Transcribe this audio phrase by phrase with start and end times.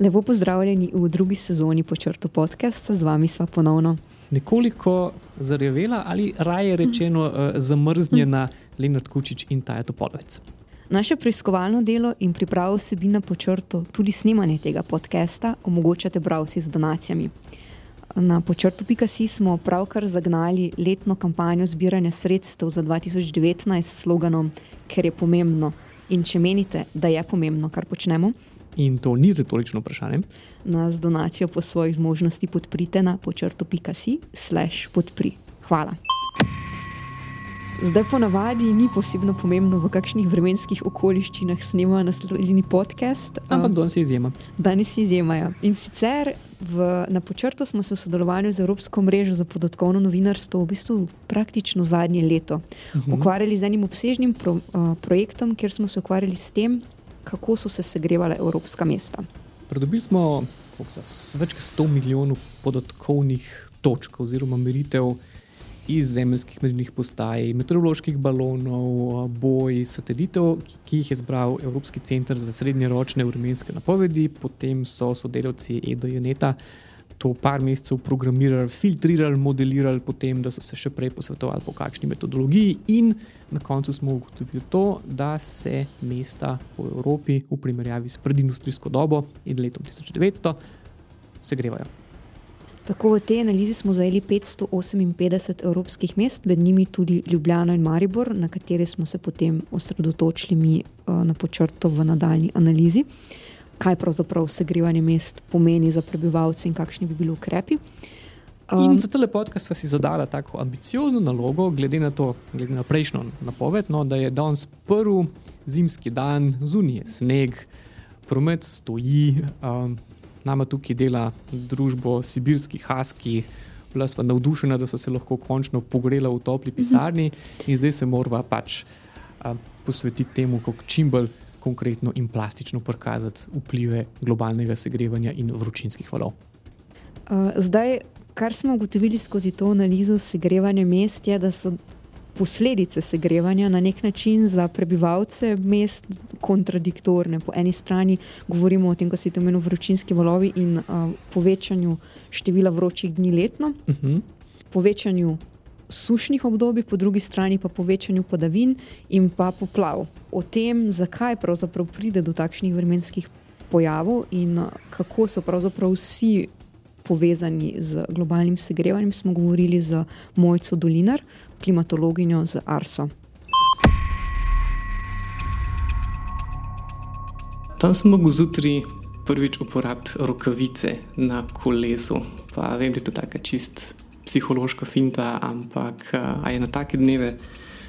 [0.00, 3.96] Lepo pozdravljeni v drugi sezoni počrtu podcasta, z vami sva ponovno.
[4.30, 10.40] Nekoliko zarjavela ali raje rečeno uh, zamrznjena Leonard Kučič in Taja Topolovec.
[10.90, 16.68] Naše preiskovalno delo in pripravo vsebina po črtu, tudi snemanje tega podcasta, omogočate bralci z
[16.68, 17.30] donacijami.
[18.14, 24.50] Na počrtu.si smo pravkar zagnali letno kampanjo zbiranja sredstev za 2019 s sloganom
[24.88, 25.72] Ker je pomembno.
[26.08, 28.32] In če menite, da je pomembno, kar počnemo,
[28.76, 30.18] In to ni retorično vprašanje.
[30.64, 35.32] nas donacijo po svojih zmožnosti podprite na počrtu.si slash podpri.
[35.68, 35.94] Hvala.
[37.84, 43.38] Zdaj ponavadi ni posebno pomembno, v kakšnih vremenskih okoliščinah snemamo naslednji podcast.
[43.48, 44.32] Ampak Um, danes je izjema.
[44.58, 45.52] Danes izjemajo.
[45.62, 46.76] In sicer v,
[47.08, 51.84] na počrtu smo se v sodelovanju z Evropsko mrežo za podatkovno novinarstvo v bistvu praktično
[51.84, 52.60] zadnje leto
[52.94, 53.12] Mhm.
[53.12, 54.60] ukvarjali z enim obsežnim pro, uh,
[55.00, 56.82] projektom, kjer smo se ukvarjali s tem,
[57.24, 59.22] kako so se segrevala evropska mesta.
[59.68, 60.42] Pridobili smo
[60.90, 61.00] za
[61.38, 65.14] več kot 100 milijonov podatkovnih točk oziroma meritev
[65.90, 72.52] iz zemeljskih merilnih postaj, meteoroloških balonov, boj, satelitov, ki- jih je zbral Evropski center za
[72.52, 76.54] srednjeročne vremenske napovedi, potem so sodelavci EDJ-neta
[77.20, 82.08] to par mesecev programirali, filtrirali, modelirali, potem, da so se še prej posvetovali po kakšni
[82.08, 83.12] metodologiji, in
[83.52, 89.26] na koncu smo ugotovili to, da se mesta po Evropi v primerjavi s predindustrijsko dobo
[89.44, 90.54] in letom 1900
[91.44, 92.09] segrevajo.
[92.90, 98.34] Tako v tej analizi smo zajeli 558 evropskih mest, med njimi tudi Ljubljana in Maribor,
[98.34, 103.04] na katere smo se potem osredotočili mi uh, na počrto v nadaljni analizi,
[103.78, 107.78] kaj pravzaprav segrevanje mest pomeni za prebivalce in kakšni bi bili ukrepi.
[108.72, 112.82] In za tele podcast sva si zadala tako ambiciozno nalogo, glede na to, glede na
[112.82, 115.28] prejšnjo napoved, no, da je danes prvi
[115.66, 117.54] zimski dan, zunaj je sneg,
[118.26, 119.98] promet stoji, um,
[120.44, 123.42] nama tukaj dela družbo Sibirski Haski.
[123.92, 127.30] Bila sva navdušena, da so se lahko končno pogrela v topli pisarni,
[127.66, 128.84] in zdaj se moramo pač
[129.44, 131.26] um, posvetiti temu, kako čim bolj
[131.60, 136.32] konkretno in plastično prikazati vplive globalnega segrevanja in vročinskih valov.
[137.30, 137.98] Uh, zdaj,
[138.34, 141.74] kar smo ugotovili skozi to analizo segrevanja mest, je, da so
[142.40, 146.06] posledice segrevanja na nek način za prebivalce mest
[146.40, 147.40] kontradiktorne.
[147.40, 148.16] Po eni strani
[148.48, 151.96] govorimo o tem, kar se imenuje vročinski valovi in uh, povečanju
[152.30, 154.20] števila vročih dni letno, Uh -huh.
[154.70, 155.36] povečanju
[155.88, 158.74] sušnih obdobij, po drugi strani pa povečanju padavin
[159.08, 160.06] in pa poplav.
[160.32, 163.28] O tem, zakaj pravzaprav pride do takšnih vremenskih
[163.70, 166.46] pojavov in uh, kako so pravzaprav vsi
[167.02, 170.04] povezani z globalnim segrevanjem, smo govorili z
[170.36, 171.22] Mojco Dolinar,
[171.62, 173.08] klimatologinjo z Arso.
[177.80, 178.82] Tam sem mogel zjutraj
[179.26, 182.20] prvič uporabiti rokavice na kolesu.
[182.54, 183.94] Pa vem, da je to tako čist
[184.26, 187.38] psihološka finta, ampak a je na take dneve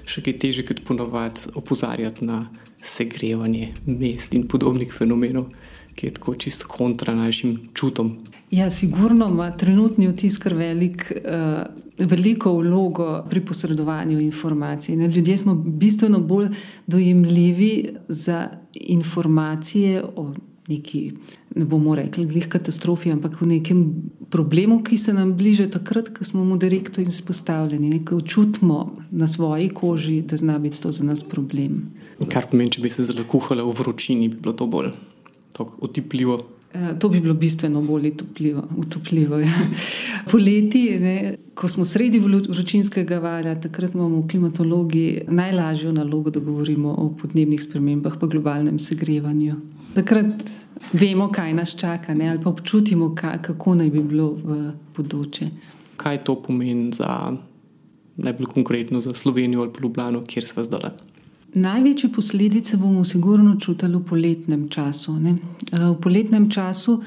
[0.08, 2.46] še kaj teže kot ponovadi opozarjati na
[2.81, 5.46] segrevanje mest in podobnih fenomenov,
[5.96, 8.18] ki je tako čist kontra našim čutom.
[8.52, 11.62] Ja, sigurno ima trenutni vtis kar velik, uh,
[11.97, 14.96] veliko vlogo pri posredovanju informacij.
[14.96, 16.50] Ne, ljudje smo bistveno bolj
[16.88, 20.34] dojemljivi za informacije o
[20.68, 21.12] neki,
[21.56, 23.86] ne bomo rekli, glih katastrofi, ampak o nekem
[24.30, 29.70] problemu, ki se nam bliže takrat, ko smo mu direktno izpostavljeni, ko čutimo na svoji
[29.70, 31.91] koži, da zna biti to za nas problem.
[32.30, 34.92] Kar pomeni, če bi se zelo kuhala v vročini, bi bilo to bolj
[35.59, 36.40] otipljivo.
[36.74, 38.64] Eh, To bi bilo bistveno bolj utopljivo.
[38.78, 39.54] utopljivo ja.
[40.32, 47.09] Poleti, ne, ko smo sredi vročinskega valja, takrat imamo klimatologi najlažjo nalogo, da govorimo o
[47.22, 49.56] podnebnih spremembah in globalnem segrevanju.
[49.96, 50.44] Takrat
[50.94, 55.50] vemo, kaj nas čaka, ne, ali pa občutimo, ka, kako naj bi bilo v bodoče.
[55.97, 57.35] Kaj to pomeni za
[58.17, 61.10] najbolj konkretno za Slovenijo ali pa Ljubljano, kjer smo zdaj?
[61.53, 65.20] Največje posledice bomo sigurno čutili v poletnem času.
[65.20, 65.36] Ne?
[65.72, 67.02] Eh, V poletnem času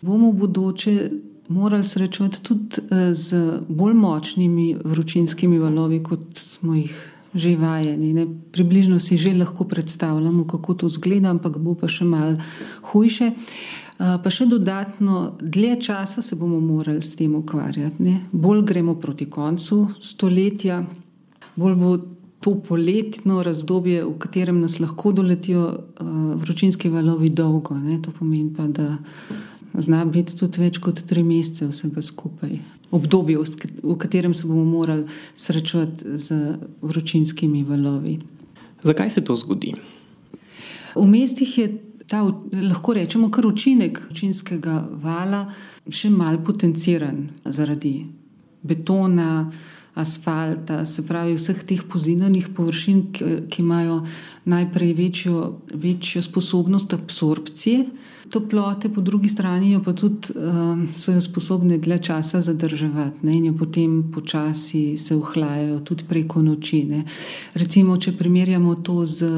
[0.00, 1.10] bomo v bodoče
[1.48, 6.92] morali srečevati tudi eh, z bolj močnimi vročinskimi valovi, kot smo jih
[7.34, 8.12] že vajeni.
[8.12, 8.26] Ne?
[8.52, 12.36] Približno si že lahko predstavljamo, kako to zgleda, ampak bo pa še mal
[12.92, 13.32] hujše.
[13.32, 18.02] Eh, Pa še dodatno, dlje časa se bomo morali s tem ukvarjati.
[18.02, 18.20] Ne?
[18.32, 20.84] Bolj gremo proti koncu stoletja,
[21.56, 22.17] bolj bo
[22.48, 27.76] to poletno razdobje, v katerem nas lahko doletijo uh, vročinski valovi, dolgo.
[27.76, 28.00] Ne?
[28.02, 28.96] To pomeni pa, da
[29.78, 32.56] Zna biti tudi več kot tri mesece vsega skupaj.
[32.94, 33.36] Obdobje,
[33.82, 35.04] v katerem se bomo morali
[35.36, 38.16] srečati z vročinskimi valovi.
[38.82, 39.74] Zakaj se to zgodi?
[40.96, 41.66] V mestih je
[42.08, 45.44] ta, lahko rečemo, kar učinek vročinskega vala
[45.92, 48.00] še mal potenciran zaradi
[48.64, 49.46] betona,
[49.98, 54.02] asfalta, se pravi vseh teh pozinanih površin, ki, ki imajo
[54.48, 55.42] najprej večjo,
[55.74, 57.84] večjo sposobnost absorpcije
[58.30, 63.44] toplote, po drugi strani pa tudi uh, so jo sposobne dlje časa zadrževati ne, in
[63.44, 66.84] jo potem počasi se ohlajajo tudi preko noči.
[66.84, 67.04] Ne.
[67.54, 69.28] Recimo, če primerjamo to z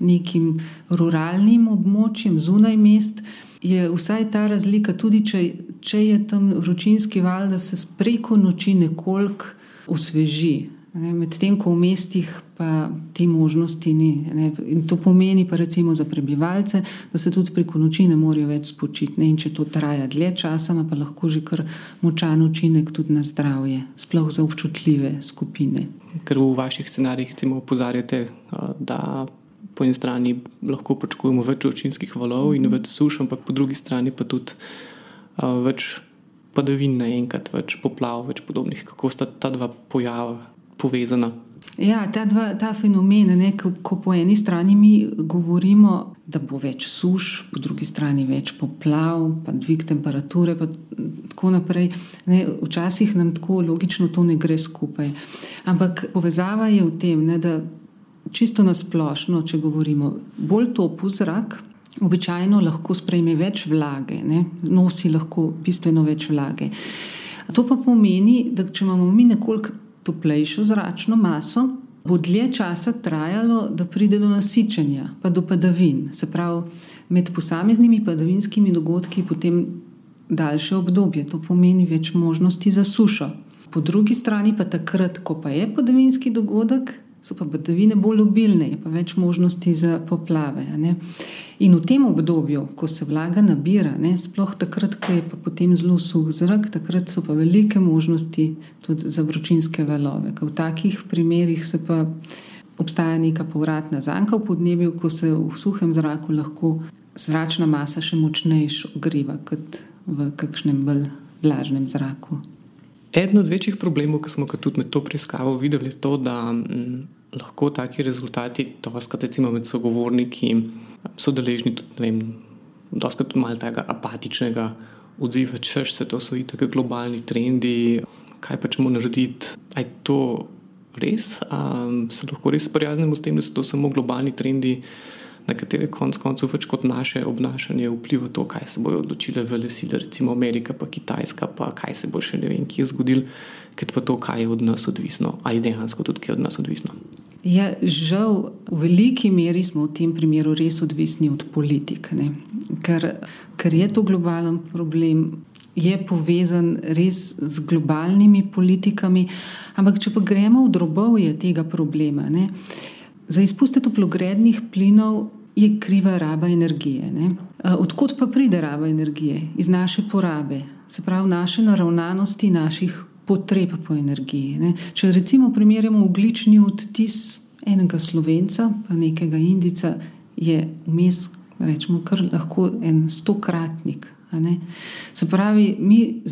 [0.00, 0.58] nekim
[0.88, 3.22] ruralnim območjem zunaj mest.
[3.62, 5.40] Je vsaj ta razlika, tudi če,
[5.80, 9.55] če je tam vročinski val, da se preko noči nekoliko
[9.88, 10.68] osveži.
[10.96, 14.24] Medtem ko v mestih pa te možnosti ni.
[14.32, 14.46] Ne.
[14.64, 16.80] In to pomeni pa recimo za prebivalce,
[17.12, 19.20] da se tudi preko noči ne morejo več spočiti.
[19.20, 19.28] Ne.
[19.28, 21.66] In če to traja dlje časa, ima pa lahko že kar
[22.00, 25.90] močan učinek tudi na zdravje, sploh za občutljive skupine.
[26.24, 28.28] Ker v vaših scenarijih recimo opozarjate,
[28.80, 29.26] da
[29.76, 34.16] po eni strani lahko pričakujemo več vročinskih valov in več suš, ampak po drugi strani
[34.16, 34.56] pa tudi
[35.36, 35.98] več
[36.56, 38.86] padavin naenkrat, več poplav, več podobnih.
[38.88, 40.38] Kako sta ta dva pojava
[40.80, 41.32] povezana?
[41.76, 46.58] Ja, ta, dva, ta fenomen, ne, ko, ko po eni strani mi govorimo, da bo
[46.58, 50.68] več suš, po drugi strani več poplav, pa dvig temperature, pa
[51.34, 51.90] tako naprej.
[52.30, 55.12] Ne, včasih nam tako logično to ne gre skupaj.
[55.68, 57.58] Ampak povezava je v tem, ne, da
[58.32, 61.60] čisto nasplošno, če govorimo, bolj topu zrak,
[62.00, 64.44] običajno lahko sprejme več vlage, ne?
[64.68, 66.70] nosi lahko bistveno več vlage.
[67.52, 69.74] To pa pomeni, da če imamo mi nekoliko
[70.06, 71.64] toplejšo zračno maso,
[72.06, 76.08] bo dlje časa trajalo, da pride do nasičenja, pa do padavin.
[76.12, 76.62] Se pravi,
[77.08, 79.64] med posameznimi padavinskimi dogodki potem
[80.28, 83.30] daljše obdobje, to pomeni več možnosti za sušo.
[83.70, 86.94] Po drugi strani pa takrat, ko pa je padavinski dogodek,
[87.26, 90.62] so pa padavine bolj obilne, je pa več možnosti za poplave.
[91.58, 95.74] In v tem obdobju, ko se vlaga nabira, ne, sploh takrat, ko je pa potem
[95.76, 98.46] zelo suh zrak, takrat so pa velike možnosti
[98.86, 100.36] tudi za vročinske valove.
[100.38, 102.04] V takih primerih se pa
[102.78, 106.76] obstaja neka povratna zanka v podnebju, ko se v suhem zraku lahko
[107.18, 111.08] zračna masa še močnejša ogriva kot v kakšnem bolj
[111.42, 112.38] vlažnem zraku.
[113.16, 116.52] Eden od večjih problemov, ki smo ga tudi med to preiskavo videli, je to, da
[116.52, 120.52] m, lahko taki rezultati, to pa skrat recimo med sogovorniki,
[121.16, 122.12] so deležni tudi,
[122.90, 124.70] da so malo tega apatičnega
[125.20, 128.02] odziva, češ se to so itak globalni trendi,
[128.40, 129.56] kaj pa čemo narediti.
[129.76, 130.48] Aj to
[130.96, 131.36] res?
[131.50, 134.80] A se lahko res sprijaznimo s tem, da so to samo globalni trendi,
[135.46, 139.70] na katere konc koncev več kot naše obnašanje vpliva to, kaj se bojo odločile vele
[139.70, 143.22] sile, recimo Amerika pa Kitajska, pa kaj se bo še ne vem, ki je zgodil,
[143.78, 146.58] ker pa to, kaj je od nas odvisno, ali dejansko tudi, kaj je od nas
[146.58, 146.98] odvisno.
[147.46, 152.10] Ja, žal, v veliki meri smo v tem primeru res odvisni od politik,
[152.82, 153.22] ker,
[153.54, 155.46] ker je to globalen problem,
[155.78, 159.28] je povezan res z globalnimi politikami.
[159.78, 162.48] Ampak, če pa gremo v drobovje tega problema, ne,
[163.30, 167.10] za izpuste toplogrednih plinov je kriva raba energije.
[167.12, 167.30] Ne.
[167.62, 169.54] Odkot pa pride raba energije?
[169.56, 174.58] Iz naše porabe, se pravi, naše naravnanosti, naših potreb po energiji.
[174.58, 174.72] Ne.
[174.94, 179.96] Če recimo primerjamo uglični odtis enega slovenca, pa nekega indica,
[180.36, 181.26] je vmes,
[181.58, 184.06] rečemo, kar lahko en stokratnik.
[185.12, 186.22] Se pravi, mi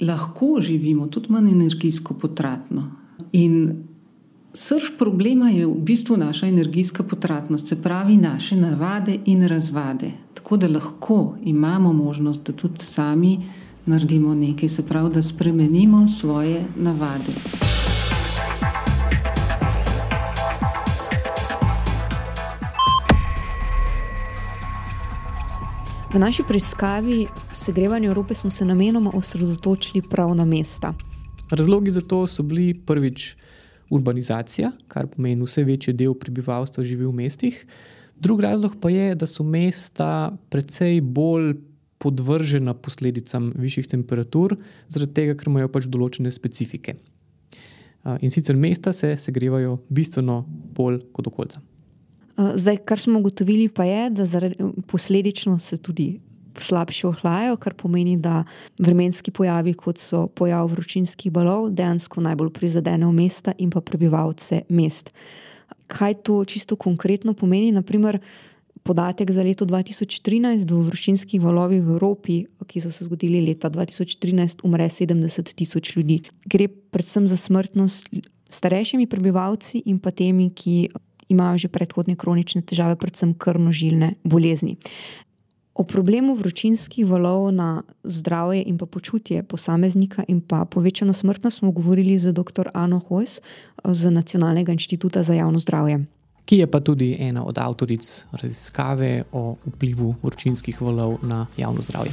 [0.00, 2.90] lahko živimo tudi manj energijsko potratno.
[3.32, 3.84] In
[4.52, 10.12] srč problema je v bistvu naša energijska potratnost, se pravi naše navade in razvade.
[10.34, 13.38] Tako da lahko imamo možnost, da tudi sami
[13.90, 17.34] naredimo nekaj, se pravi, da spremenimo svoje navade.
[26.12, 30.94] V naši preiskavi segrevanja Evrope smo se namenoma osredotočili prav na mesta.
[31.50, 33.36] Razlogi za to so bili prvič
[33.90, 37.66] urbanizacija, kar pomeni, vse večji del prebivalstva živi v mestih.
[38.16, 41.54] Drugi razlog pa je, da so mesta precej bolj
[42.00, 44.56] podvržena posledicam višjih temperatur,
[44.88, 46.96] zaradi tega, ker imajo pač določene specifike.
[48.24, 50.40] In sicer mesta se segrevajo bistveno
[50.76, 51.60] bolj kot okolje.
[52.40, 54.24] Zdaj, kar smo ugotovili, pa je, da
[54.88, 56.14] posledično se tudi
[56.58, 58.44] slabše ohlajajo, kar pomeni, da
[58.78, 65.12] vremenski pojavi, kot so pojav vročinskih balov, dejansko najbolj prizadenejo mesta in pa prebivalce mest.
[65.90, 67.72] Kaj to čisto konkretno pomeni?
[67.72, 68.20] Naprimer,
[68.82, 74.64] podatek za leto 2013, v vročinskih valovih v Evropi, ki so se zgodili leta 2013,
[74.64, 76.22] umre 70 tisoč ljudi.
[76.44, 78.08] Gre predvsem za smrtnost
[78.50, 80.90] starejšimi prebivalci in pa temi, ki
[81.30, 84.76] imajo že predhodne kronične težave, predvsem krvnožilne bolezni.
[85.80, 91.70] O problemu vročinskih valov na zdravje in pa počutje posameznika in pa povečano smrtnost smo
[91.72, 92.68] govorili z dr.
[92.74, 93.40] Ano Hojs
[93.84, 96.04] z Nacionalnega inštituta za javno zdravje.
[96.44, 102.12] Ki je pa tudi ena od avtoric raziskave o vplivu vročinskih valov na javno zdravje.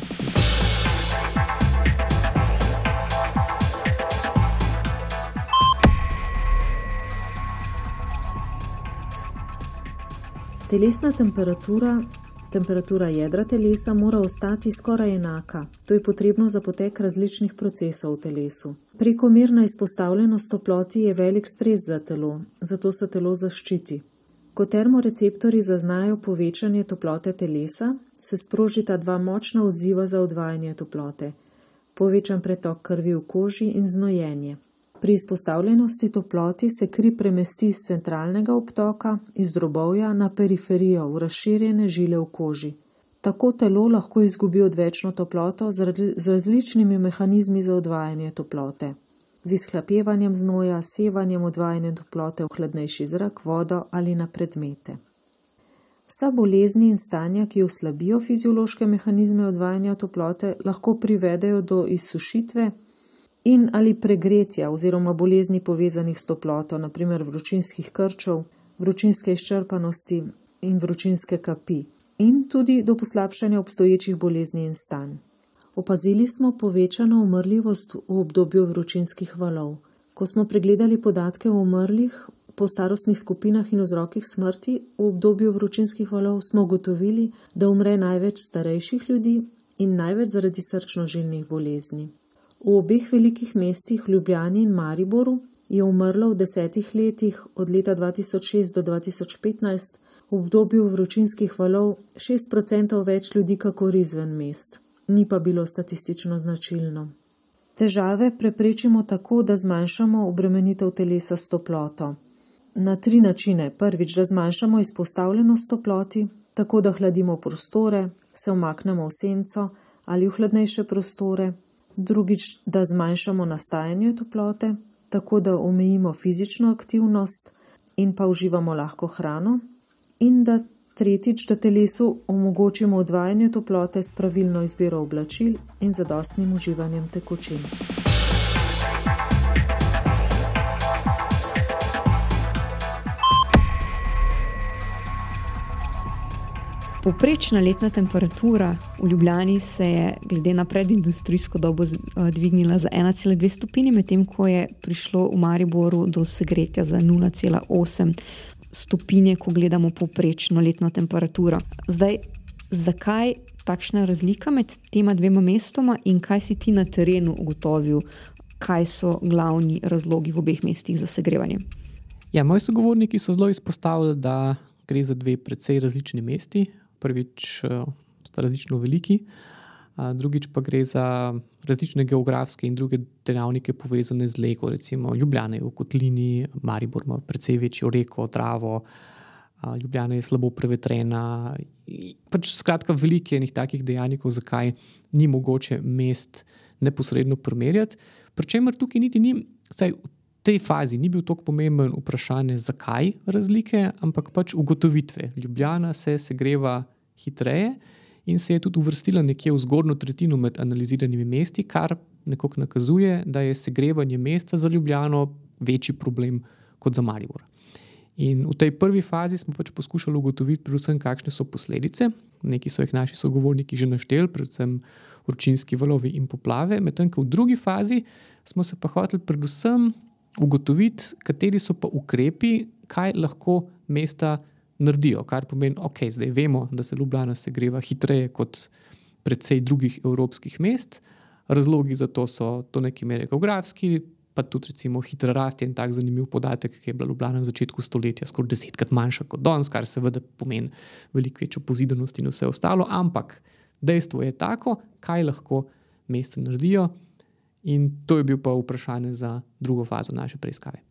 [10.70, 12.02] Telesna temperatura
[12.52, 15.66] Temperatura jedra telesa mora ostati skoraj enaka.
[15.88, 18.76] To je potrebno za potek različnih procesov v telesu.
[18.98, 24.02] Prekomerna izpostavljenost toploti je velik stres za telo, zato se telo zaščiti.
[24.58, 31.32] Ko termoreceptori zaznajo povečanje toplote telesa, se sprožita dva močna odziva za odvajanje toplote:
[31.94, 34.58] povečan pretok krvi v koži in znojenje.
[35.02, 41.88] Pri izpostavljenosti toploti se kri premesti iz centralnega obtoka, iz drobovja na periferijo, v razširjene
[41.88, 42.74] žile v koži.
[43.22, 48.94] Tako telo lahko izgubi odvečno toploto z različnimi mehanizmi za odvajanje toplote.
[49.48, 54.98] Z izhlapevanjem znoja, sevanjem odvajanja toplote v hladnejši zrak, vodo ali na predmete.
[56.08, 62.72] Vsa bolezni in stanja, ki oslabijo fiziološke mehanizme odvajanja toplote, lahko privedejo do izsušitve,
[63.44, 68.44] in ali pregretja oziroma bolezni povezanih s toploto, naprimer vročinskih krčev,
[68.78, 70.24] vročinske izčrpanosti
[70.62, 71.86] in vročinske kapi,
[72.18, 75.16] in tudi do poslabšanja obstoječih bolezni in stanj.
[75.78, 79.76] Opazili smo povečano umrljivost v obdobju vročinskih valov.
[80.14, 82.16] Ko smo pregledali podatke o umrlih
[82.56, 88.42] po starostnih skupinah in vzrokih smrti v obdobju vročinskih valov, smo ugotovili, da umre največ
[88.42, 89.36] starejših ljudi
[89.78, 92.08] in največ zaradi srčno-žilnih bolezni.
[92.66, 95.38] V obeh velikih mestih, Ljubljani in Mariboru,
[95.70, 103.06] je umrlo v desetih letih od leta 2006 do 2015 v obdobju vročinskih valov 6%
[103.06, 104.82] več ljudi, kakor izven mest.
[105.08, 107.10] Ni pa bilo statistično značilno.
[107.78, 112.16] Težave preprečimo tako, da zmanjšamo obremenitev telesa s toploto.
[112.76, 113.70] Na tri načine.
[113.78, 119.70] Prvič, da zmanjšamo izpostavljenost toploti, tako da hladimo prostore, se omaknemo v senco
[120.06, 121.54] ali v hladnejše prostore,
[121.96, 124.76] drugič, da zmanjšamo nastajanje toplote,
[125.10, 127.52] tako da omejimo fizično aktivnost
[127.98, 129.60] in pa uživamo lahko hrano,
[130.20, 130.60] in da
[130.98, 137.58] tretjič, da telesu omogočimo odvajanje toplote s pravilno izbiro oblačil in zadostnim uživanjem tekočin.
[147.04, 151.86] Poprečna letna temperatura v Ljubljani se je glede na predindustrijsko dobo
[152.32, 158.14] dvignila za 1,2 stopinje, medtem ko je prišlo v Mariboru do segretja za 0,8
[158.72, 161.60] stopinje, ko gledamo poprečno letno temperaturo.
[161.88, 162.18] Zdaj,
[162.72, 163.34] zakaj
[163.66, 168.02] takšna razlika med tema dvema mestoma in kaj si ti na terenu ugotovil,
[168.60, 171.60] kaj so glavni razlogi v obeh mestih za segrevanje?
[172.34, 174.56] Ja, moji sogovorniki so zelo izpostavili, da
[174.88, 176.66] gre za dve precej različni mesti
[177.00, 177.84] prvič eh,
[178.24, 179.20] sta različno veliki,
[179.98, 181.34] drugič pa gre za
[181.68, 184.70] različne geografske in druge dejavnike povezane z lego.
[184.70, 188.84] Recimo Ljubljana je v Kotlini, Maribor ima precej večjo reko, travo,
[189.82, 191.56] Ljubljana je slabo prevetrena.
[192.30, 194.72] Pač skratka, veliko je enih takih dejavnikov, zakaj
[195.18, 196.46] ni mogoče mest
[196.80, 197.98] neposredno primerjati.
[198.36, 199.34] Pričemer tukaj niti ni,
[199.72, 200.12] vsaj v
[200.46, 205.32] tej fazi ni bil tako pomemben vprašanje, zakaj razlike, ampak pač ugotovitve.
[205.42, 206.84] Ljubljana se segreva
[207.18, 207.74] hitreje
[208.28, 213.24] in se je tudi uvrstila nekje v zgornjo tretjino med analiziranimi mesti, kar nekako nakazuje,
[213.26, 216.44] da je segrevanje mesta za Ljubljano večji problem
[216.80, 217.44] kot za Maribor.
[218.18, 222.10] In v tej prvi fazi smo pač poskušali ugotoviti, predvsem, kakšne so posledice.
[222.42, 224.80] Neki so jih naši sogovorniki že našteli, predvsem
[225.28, 228.04] vročinski valovi in poplave, medtem ko v drugi fazi
[228.44, 229.92] smo se pa hoteli predvsem
[230.42, 234.38] ugotoviti, kateri so pa ukrepi, kaj lahko mesta
[234.80, 235.24] naredijo.
[235.24, 238.68] Kar pomeni, da okay, zdaj vemo, da se Ljubljana segreva hitreje kot
[239.24, 241.02] predvsej drugih evropskih mest.
[241.48, 244.02] Razlogi za to so do neke mere geografski,
[244.34, 247.48] pa tudi recimo hitra rast je en tak zanimiv podatek, ki je bila Ljubljana na
[247.48, 250.70] začetku stoletja skoraj desetkrat manjša kot danes, kar seveda pomeni
[251.14, 252.86] veliko večjo pozidanost in vse ostalo.
[252.90, 253.42] Ampak
[253.82, 255.64] dejstvo je tako, kaj lahko
[256.08, 256.90] mesta naredijo.
[257.64, 260.84] In to je bil pa vprašanje za drugo fazo naše preiskave.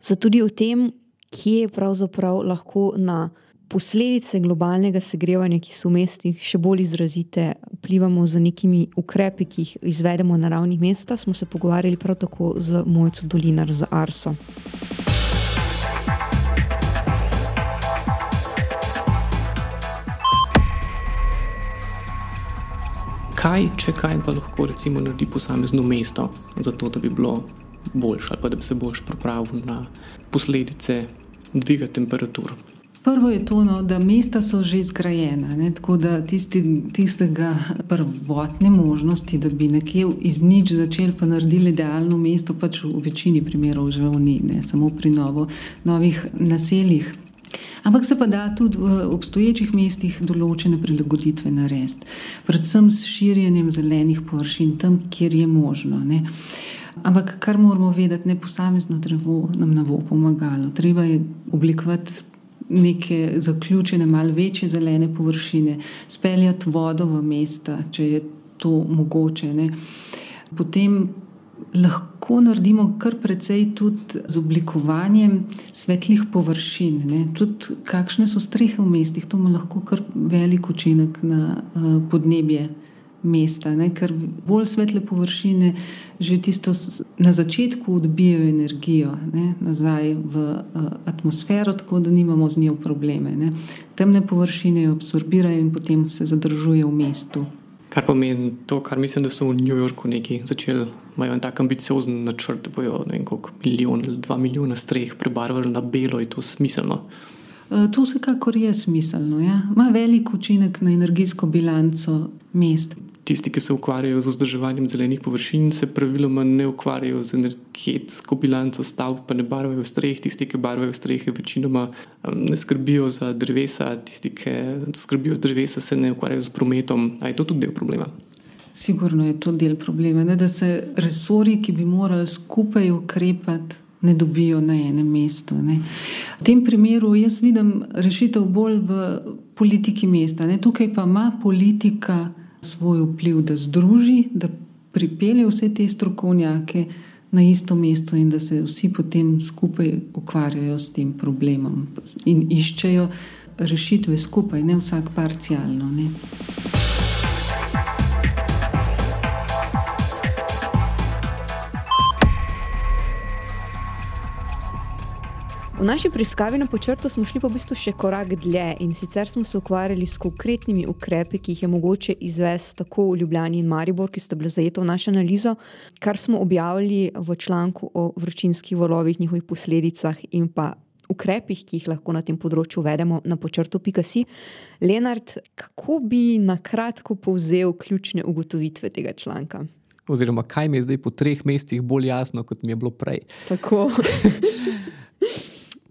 [0.00, 0.88] Zato tudi o tem,
[1.32, 3.30] kje pravzaprav lahko na
[3.68, 9.64] posledice globalnega segrevanja, ki so v mestih še bolj izrazite, vplivamo z nekimi ukrepi, ki
[9.64, 14.34] jih izvedemo na ravni mesta, smo se pogovarjali prav tako z Mojco Dolinar za Arso.
[23.40, 26.28] Kaj, če kaj, pa lahko recimo naredi posamezno mesto,
[26.60, 27.40] zato da bi bilo
[27.94, 29.80] boljše, ali da bi se bolj pripravil na
[30.30, 31.06] posledice
[31.54, 32.52] dviga temperatur.
[33.04, 37.50] Prvo je to, no, da mesta so že zgrajena, ne, tako da tisti, tistega
[37.88, 43.42] prvotne možnosti, da bi nekje iz nič začeli pa naredili idealno mesto, pač v večini
[43.42, 45.48] primerov že ni, ne, samo pri novo,
[45.84, 47.12] novih naseljih.
[47.82, 52.06] Ampak se pa da tudi v obstoječih mestih določene prilagoditve narediti,
[52.46, 55.98] predvsem s širjenjem zelenih površin tam, kjer je možno.
[56.06, 56.22] Ne.
[57.02, 60.70] Ampak kar moramo vedeti, ne posamezno drevo nam ne bo pomagalo.
[60.70, 61.22] Treba je
[61.52, 62.12] oblikovati
[62.68, 68.22] neke zaključene, malo večje zelene površine, speljati vodo v mesta, če je
[68.56, 69.54] to mogoče.
[69.54, 69.68] Ne.
[70.56, 71.08] Potem
[71.74, 77.02] lahko naredimo kar precej tudi z oblikovanjem svetlih površin.
[77.08, 77.24] Ne.
[77.34, 82.68] Tudi kakšne so strehe v mestih, to ima lahko kar velik učinek na uh, podnebje
[83.22, 83.90] mesta, ne?
[83.94, 84.12] ker
[84.46, 85.74] bolj svetle površine
[86.20, 86.72] že tisto
[87.18, 89.54] na začetku odbijajo energijo ne?
[89.60, 93.30] nazaj v uh, atmosfero, tako da nimamo z njo probleme.
[93.36, 93.52] Ne?
[93.94, 97.44] Temne površine jo absorbirajo in potem se zadržujejo v mestu.
[97.92, 100.86] Kar pomeni to, kar mislim, da so v New Yorku neki začeli,
[101.16, 105.14] imajo en tak ambiciozen načrt, da bojo ne vem koliko milijon ali dva milijona streh
[105.14, 107.02] prebarvali na belo, je to smiselno.
[107.70, 109.40] E, to vsekakor je smiselno.
[109.40, 109.60] Ja?
[109.76, 112.96] Ma velik učinek na energijsko bilanco mest
[113.32, 118.84] tisti, ki se ukvarjajo z vzdrževanjem zelenih površin, se praviloma ne ukvarjajo z energetsko bilanco
[118.84, 120.20] stavb, pa ne barvajo streh.
[120.20, 124.56] Tisti, ki barvajo strehe, večinoma um, ne skrbijo za drevesa, tisti, ki
[124.94, 127.06] skrbijo za drevesa, se ne ukvarjajo z prometom.
[127.20, 128.10] A je to tudi del problema?
[128.74, 130.36] Sigurno je to del problema, ne?
[130.36, 133.80] da se resori, ki bi morali skupaj ukrepati.
[134.02, 135.54] Ne dobijo na enem mestu.
[135.62, 135.76] Ne.
[136.40, 138.96] V tem primeru jaz vidim rešitev bolj v
[139.54, 140.42] politiki mesta.
[140.42, 140.56] Ne.
[140.58, 144.48] Tukaj pa ima politika svoj vpliv, da združi, da
[144.92, 146.86] pripelje vse te strokovnjake
[147.30, 151.86] na isto mesto in da se vsi potem skupaj ukvarjajo s tem problemom
[152.24, 153.08] in iščejo
[153.58, 155.90] rešitve skupaj, ne vsak parcialno.
[155.92, 156.08] Ne.
[165.82, 169.26] V naši preiskavi na počrtu smo šli pa v bistvu še korak dlje in sicer
[169.26, 173.66] smo se ukvarjali s konkretnimi ukrepi, ki jih je mogoče izvesti tako v Ljubljani in
[173.66, 175.56] Maribor, ki sta bili zajeti v našo analizo,
[175.98, 180.76] kar smo objavili v članku o vročinskih valovih, njihovih posledicah in pa
[181.10, 184.22] ukrepih, ki jih lahko na tem področju uvedemo na počrtu.si.
[184.86, 189.66] Lenard, kako bi na kratko povzel ključne ugotovitve tega članka?
[190.06, 193.26] Oziroma, kaj mi je zdaj po treh mestih bolj jasno, kot mi je bilo prej?
[193.50, 193.88] Tako.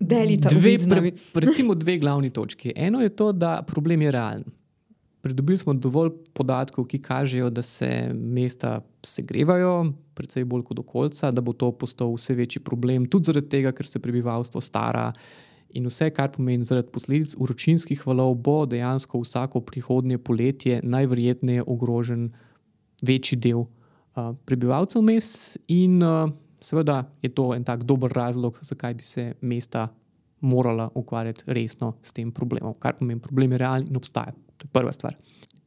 [0.01, 0.49] delita.
[0.49, 2.73] Dve, pre, recimo dve glavni točki.
[2.75, 4.43] Eno je to, da problem je realen.
[5.21, 11.41] Pridobili smo dovolj podatkov, ki kažejo, da se mesta segrevajo, predvsej bolj kot okolca, da
[11.41, 15.11] bo to postal vse večji problem, tudi zaradi tega, ker se prebivalstvo stara
[15.77, 22.31] in vse, kar pomeni zaradi posledic uročinskih valov, bo dejansko vsako prihodnje poletje najverjetneje ogrožen
[23.05, 26.29] večji del uh, prebivalcev mest in uh,
[26.63, 29.87] seveda je to en tak dober razlog, zakaj bi se mesta
[30.41, 32.73] morala ukvarjati resno s tem problemom.
[32.79, 34.33] Kar pomeni, problem je realen in obstaja.
[34.57, 35.15] To je prva stvar.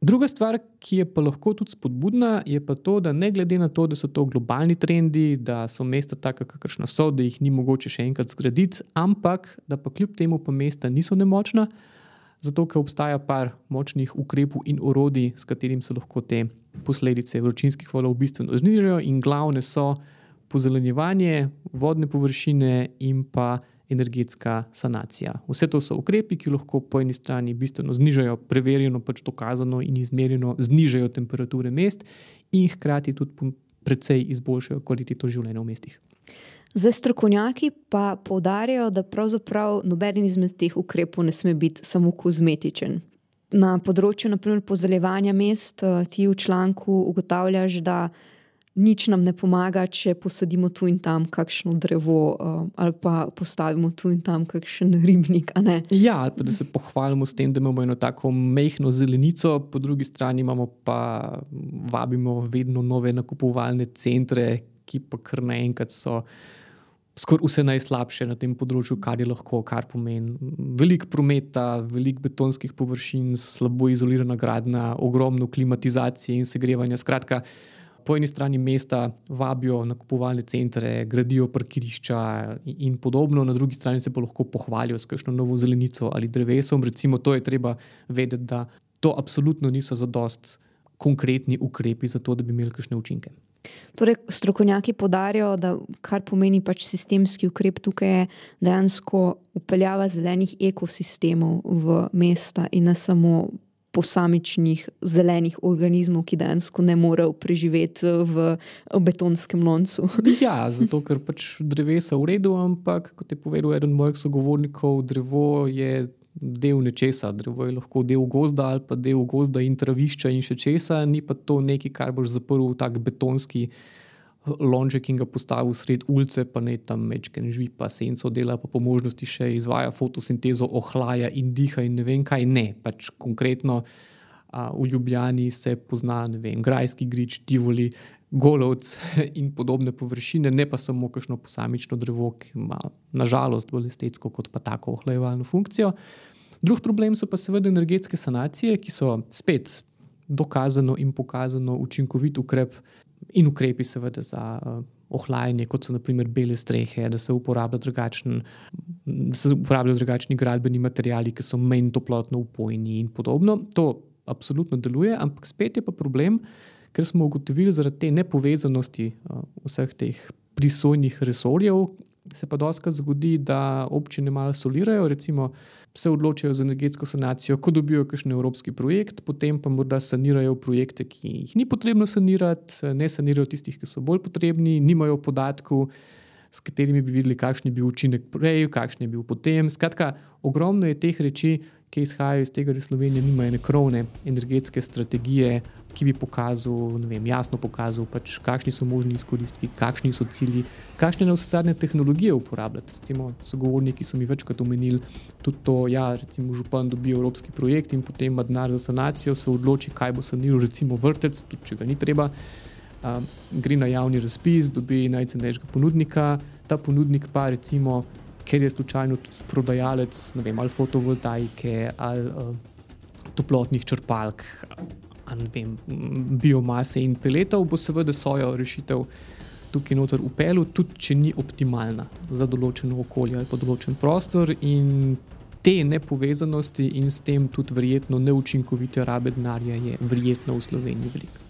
[0.01, 3.69] Druga stvar, ki je pa lahko tudi spodbudna, je pa to, da ne glede na
[3.69, 7.49] to, da so to globalni trendi, da so mesta taka, kakršna so, da jih ni
[7.49, 11.65] mogoče še enkrat zgraditi, ampak da pa kljub temu pa mesta niso nemočna,
[12.43, 16.43] zato ker obstaja par močnih ukrepov in orodij, s katerim se lahko te
[16.85, 19.93] posledice vročinskih valov bistveno znižajo, in glavne so
[20.47, 23.57] pozelenjevanje, vodne površine in pa
[23.89, 25.33] energetska sanacija.
[25.47, 29.97] Vse to so ukrepi, ki lahko po eni strani bistveno znižajo, preverjeno, pač dokazano in
[29.97, 32.05] izmerjeno, znižajo temperature mest
[32.51, 33.51] in hkrati tudi
[33.85, 35.99] precej izboljšajo kvaliteto življenja v mestih.
[36.75, 42.99] Za strokovnjaki pa poudarjajo, da pravzaprav noben izmed teh ukrepov ne sme biti samo kozmetičen.
[43.55, 48.09] Na področju pozeljevanja mest eh, ti v članku ugotavljaš, da
[48.75, 53.93] nič nam ne pomaga, če posadimo tu in tam kakšno drevo uh, ali pa postavimo
[53.95, 55.53] tu in tam kakšen ribnik.
[55.89, 59.79] Ja, ali pa da se pohvalimo s tem, da imamo eno tako mehko zelenico, po
[59.79, 60.43] drugi strani
[60.83, 61.39] pa
[61.91, 66.21] vabimo vedno nove nakupovalne centre, ki pa kar naenkrat so.
[67.15, 70.35] skoraj vse najslabše na tem področju, kar je lahko, kar pomeni
[70.75, 76.99] veliko prometa, veliko betonskih površin, slabo izolirana gradna, ogromno klimatizacije in segrevanja.
[76.99, 77.39] Skratka,
[78.05, 82.19] po eni strani mesta vabijo nakupovalne centre, gradijo parkirišča
[82.65, 86.83] in podobno, na drugi strani se pa lahko pohvalijo s kakšno novo zelenico ali drevesom.
[86.83, 87.75] Recimo, to je treba
[88.07, 88.65] vedeti, da
[88.99, 90.59] to absolutno niso zadost
[90.97, 93.31] konkretni ukrepi za to, da bi imeli kakšne učinke.
[93.95, 98.27] Torej, strokovnjaki podarijo, da kar pomeni pač sistemski ukrep tukaj je
[98.61, 99.21] dejansko
[99.57, 103.47] upeljava zelenih ekosistemov v mesta in ne samo
[103.95, 108.55] posamičnih zelenih organizmov, ki dejansko ne morejo preživeti v
[108.99, 110.09] betonskem loncu.
[110.45, 115.65] Ja, zato ker pač drevesa v redu, ampak kot je povedal eden mojih sogovornikov, drevo
[115.71, 117.31] je del nečesa.
[117.31, 121.23] Drevo je lahko del gozda ali pa del gozda in travišča in še česa, ni
[121.23, 123.69] pa to nekaj, kar boš zaprl v tak betonski
[124.45, 128.69] lonček in ga postavil sred ulice, pa ne tam mečken živi, pa senco dela, pa
[128.71, 132.45] po možnosti še izvaja fotosintezo, ohlaja in diha in ne vem kaj.
[132.45, 137.89] Ne, pač konkretno a, v Ljubljani se pozna, ne vem, grajski grič, tivoli.
[138.35, 138.89] Golovc
[139.39, 142.79] in podobne površine, ne pa samo kakšno posamično drevo, ki ima
[143.15, 145.93] nažalost bolj estetsko, kot pa tako ohlajevalno funkcijo.
[146.65, 149.77] Drugi problem so pa seveda energetske sanacije, ki so spet
[150.27, 152.75] dokazano in pokazano učinkovit ukrep
[153.35, 154.83] in ukrepi, seveda, za uh,
[155.15, 158.39] ohlajanje, kot so naprimer bele strehe, da se uporabljajo drugačni,
[159.57, 163.59] uporabljajo drugačni gradbeni materiali, ki so manj toplotno upojni in podobno.
[163.75, 163.89] To
[164.25, 166.39] absolutno deluje, ampak spet je pa problem,
[166.95, 170.25] ker smo ugotovili zaradi te nepovezanosti uh, vseh teh
[170.55, 171.85] prisojnih resorjev,
[172.33, 175.51] se pa doskrat zgodi, da občine malo solirajo, recimo
[175.95, 181.05] se odločijo za energetsko sanacijo, ko dobijo kakšen evropski projekt, potem pa morda sanirajo projekte,
[181.07, 185.87] ki jih ni potrebno sanirati, ne sanirajo tistih, ki so bolj potrebni, nimajo podatkov,
[186.55, 189.69] s katerimi bi videli, kakšen je bil učinek prej, kakšen je bil potem.
[189.69, 190.13] Skratka,
[190.43, 191.57] ogromno je teh reči,
[191.91, 195.61] ki izhajajo iz tega, da Slovenija nima ene krovne energetske strategije,
[195.95, 200.65] ki bi pokazal, vem, jasno pokazal, pač, kakšni so možni izkoristki, kakšni so cilji,
[200.99, 202.97] kakšne vse zadnje tehnologije uporabljati.
[202.97, 204.99] Recimo, sogovorniki so mi večkrat omenili
[205.41, 206.05] tudi to, da ja,
[206.59, 210.63] župan dobi evropski projekt in potem ima denar za sanacijo, se odloči, kaj bo saniral,
[210.63, 212.31] recimo vrtec, tudi če ga ni treba.
[212.31, 212.74] Uh,
[213.51, 216.37] gre na javni razpis, dobi najcenejšega ponudnika,
[216.67, 218.03] ta ponudnik pa recimo
[218.45, 222.55] ker je slučajno tudi prodajalec vem, ali fotovoltaike ali uh,
[223.35, 224.43] toplotnih črpalk,
[225.25, 225.77] ali vem,
[226.41, 229.01] biomase in peletov, bo seveda svojo rešitev
[229.73, 234.53] tukaj noter upelu, tudi če ni optimalna za določeno okolje ali pa določen prostor.
[235.65, 241.44] Te nepovezanosti in s tem tudi verjetno neučinkovite rabe denarja je verjetno v Sloveniji veliko.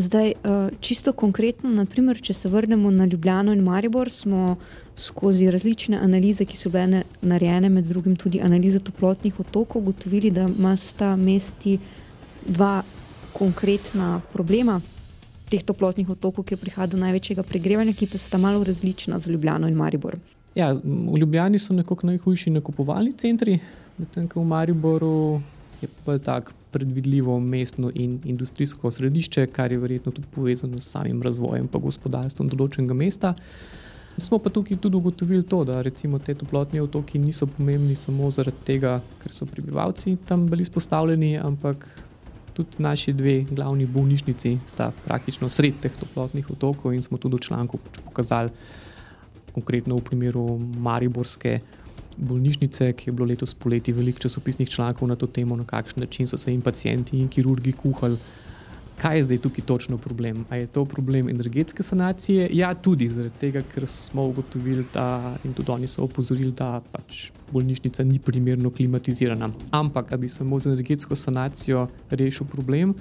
[0.00, 4.56] Zdaj, eh, čisto konkretno, naprimer, če se vrnemo na Ljubljano in Maribor, smo
[4.96, 10.48] skozi različne analize, ki so bile narejene, med drugim tudi analize toplotnih otokov, ugotovili, da
[10.48, 11.78] ima sta mesti
[12.46, 12.82] dva
[13.32, 14.80] konkretna problema
[15.50, 19.68] teh toplotnih otokov, ki prihaja do največjega pregrevanja, ki pa sta malo različna za Ljubljano
[19.68, 20.16] in Maribor.
[20.54, 23.58] Ja, v Ljubljani so nekako najhujši nakupovalni centri,
[23.98, 25.42] medtem ko v Mariboru
[25.82, 31.22] je pa tako predvidljivo mestno in industrijsko središče, kar je verjetno tudi povezano s samim
[31.22, 33.34] razvojem in gospodarstvom določenega mesta.
[34.18, 38.64] Smo pa tukaj tudi ugotovili to, da recimo te toplotne otoki niso pomembni samo zaradi
[38.66, 41.86] tega, ker so prebivalci tam bili izpostavljeni, ampak
[42.52, 47.46] tudi naši dve glavni bolnišnici sta praktično sred teh toplotnih otokov in smo tudi v
[47.46, 48.50] članku pač pokazali,
[49.54, 51.60] konkretno v primeru Mariborske
[52.16, 56.26] bolnišnice, ki je bilo letos poleti veliko časopisnih člankov na to temo, na kakšen način
[56.26, 58.18] so se jim pacijenti in kirurgi kuhali.
[59.00, 60.44] Kaj je zdaj tukaj točno problem?
[60.50, 62.50] A je to problem energetske sanacije?
[62.52, 67.30] Ja, tudi zaradi tega, ker smo ugotovili, da in tudi oni so opozorili, da pač
[67.52, 69.48] bolnišnica ni primerno klimatizirana.
[69.70, 72.94] Ampak, da bi samo z energetsko sanacijo rešil problem,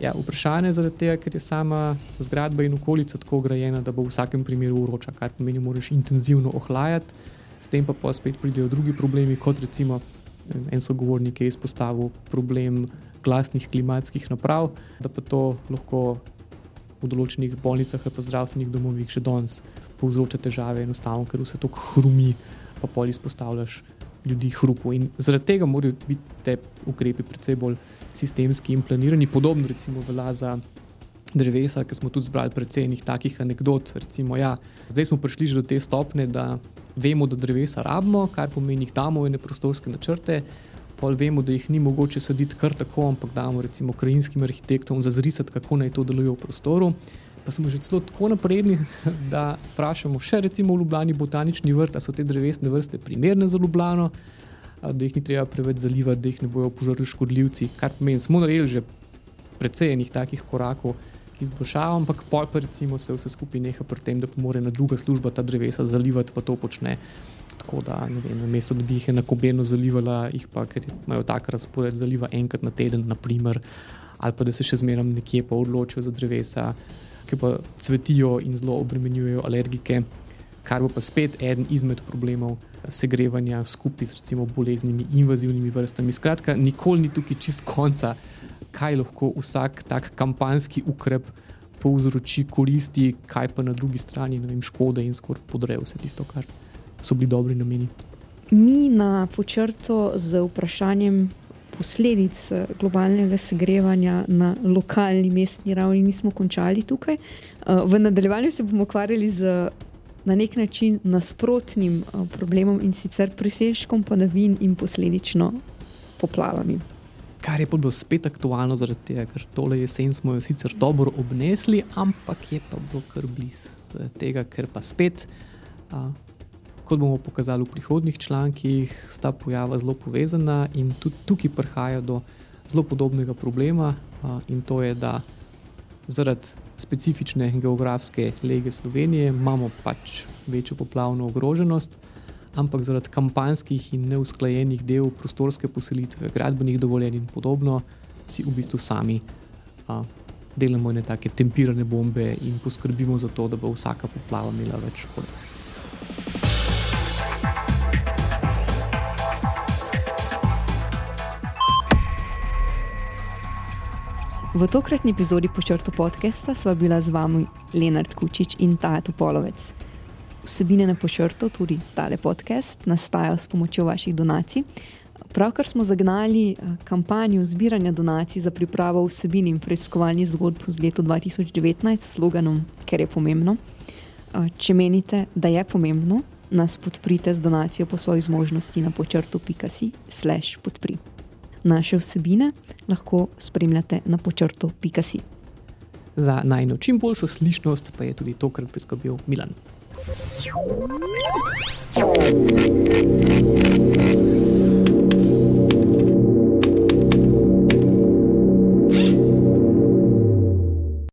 [0.00, 4.04] ja, vprašanje je zaradi tega, ker je sama zgradba in okolica tako grajena, da bo
[4.04, 7.14] v vsakem primeru uroča, kar pomeni, da moraš intenzivno ohlajati
[7.58, 10.00] s tem pa, pa spet pridejo drugi problemi, kot recimo
[10.70, 12.86] en sogovornik je izpostavil problem
[13.24, 16.18] glasnih klimatskih naprav, da pa to lahko
[17.02, 19.60] v določenih bolnicah ali pa zdravstvenih domovih še danes
[20.00, 22.32] povzroča težave, enostavno, ker vse to hrumi,
[22.80, 23.82] pa pol izpostavljaš
[24.28, 24.94] ljudi hrupu.
[24.94, 26.56] In zaradi tega morajo biti te
[26.90, 27.78] ukrepi predvsej bolj
[28.14, 30.56] sistemski in planirani, podobno recimo velja za
[31.34, 33.92] drevesa, ki smo tudi zbrali precej takih anegdot.
[33.94, 34.56] Recimo, ja,
[34.88, 36.58] zdaj smo prišli že do te stopne, da
[36.96, 40.42] vemo, da drevesa rabimo, kar pomeni, da imamo ene prostorske načrte.
[40.98, 45.52] Pol vemo, da jih ni mogoče saditi kar tako, ampak damo recimo krajinskim arhitektom zazrisati,
[45.52, 46.92] kako naj to deluje v prostoru.
[47.44, 48.78] Pa smo že celo tako napredni,
[49.32, 53.58] da vprašamo še recimo v Ljubljani botanični vrt, ali so te drevesne vrste primerne za
[53.58, 54.10] Ljubljano,
[54.82, 57.70] da jih ni treba preveč zalivati, da jih ne bojo požrli škodljivci.
[57.78, 58.82] Kar pomeni, smo naredili že
[59.58, 60.94] precej enih takih korakov
[61.38, 64.70] k izboljšavam, ampak pol pa recimo se vse skupaj neha pri tem, da mora ena
[64.70, 66.96] druga služba ta drevesa zalivati, pa to počne.
[67.58, 71.48] Tako da, ne vem, namesto da bi jih enakobeno zalivala, jih pa, ker imajo tak
[71.54, 73.60] razpored, zaliva enkrat na teden, naprimer,
[74.18, 76.72] ali pa da se še zmeraj nekje pa odločijo za drevesa,
[77.28, 80.02] ki pa cvetijo in zelo obremenjujejo alergike,
[80.68, 82.56] kar bo pa spet eden izmed problemov
[82.88, 86.12] segrevanja skupaj z recimo boleznimi, invazivnimi vrstami.
[86.12, 88.14] Skratka, nikoli ni tukaj čist konca,
[88.78, 91.26] kaj lahko vsak tak kampanjski ukrep
[91.82, 96.46] povzroči koristi, kaj pa na drugi strani vem, škode in skoraj podre vse tisto, kar
[97.02, 97.88] so bili dobri nameni.
[98.50, 101.28] Mi na počrto z vprašanjem
[101.78, 107.14] posledic eh, globalnega segrevanja na lokalni mestni ravni nismo končali tukaj.
[107.14, 109.70] Eh, v nadaljevanju se bomo ukvarjali z
[110.24, 115.52] na nek način nasprotnim eh, problemom in sicer presežkom padavin in posledično
[116.20, 116.78] poplavami.
[117.48, 121.14] Kar je pa bilo spet aktualno, zaradi tega, ker tole jesen smo jo sicer dobro
[121.16, 123.78] obnesli, ampak je pa bilo kar blizu.
[124.20, 125.24] Tega, ker pa spet,
[125.88, 126.10] a,
[126.84, 132.20] kot bomo pokazali v prihodnih člankih, sta pojava zelo povezana in tudi tukaj prihaja do
[132.68, 133.94] zelo podobnega problema.
[134.20, 135.22] A, in to je, da
[136.04, 141.96] zaradi specifične geografske lege Slovenije imamo pač večjo poplavno ogroženost,
[142.58, 147.80] ampak zaradi kampanjskih in neusklajenih del prostorske poselitve, gradbenih dovoljenj in podobno,
[148.28, 149.20] si v bistvu sami
[149.86, 150.02] a,
[150.58, 155.06] delamo ene take tempirane bombe in poskrbimo za to, da bo vsaka poplava imela več
[155.06, 155.46] škode.
[164.58, 167.46] V tokratni epizodi počrto podcasta sva bila z vami
[167.78, 169.87] Lenard Kučič in Tato Polovec.
[170.48, 174.62] Vsebine na počrto, tudi tale podcast, nastajajo s pomočjo vaših donacij.
[175.32, 181.02] Pravkar smo zagnali eh, kampanjo zbiranja donacij za pripravo vsebin in preiskovalnih zgodb z leto
[181.02, 183.56] 2019 s sloganom Ker je pomembno.
[183.56, 190.58] Eh, če menite, da je pomembno, nas podprite z donacijo po svoji zmožnosti na počrto.si/slash
[190.62, 190.96] podprij.
[191.62, 192.52] Naše vsebine
[192.88, 195.18] lahko spremljate na počrtu.si.
[196.16, 199.52] Za najno čim boljšo slišnost pa je tudi tokrat priskrbel Milan.
[200.00, 200.46] Thank
[204.12, 204.27] you.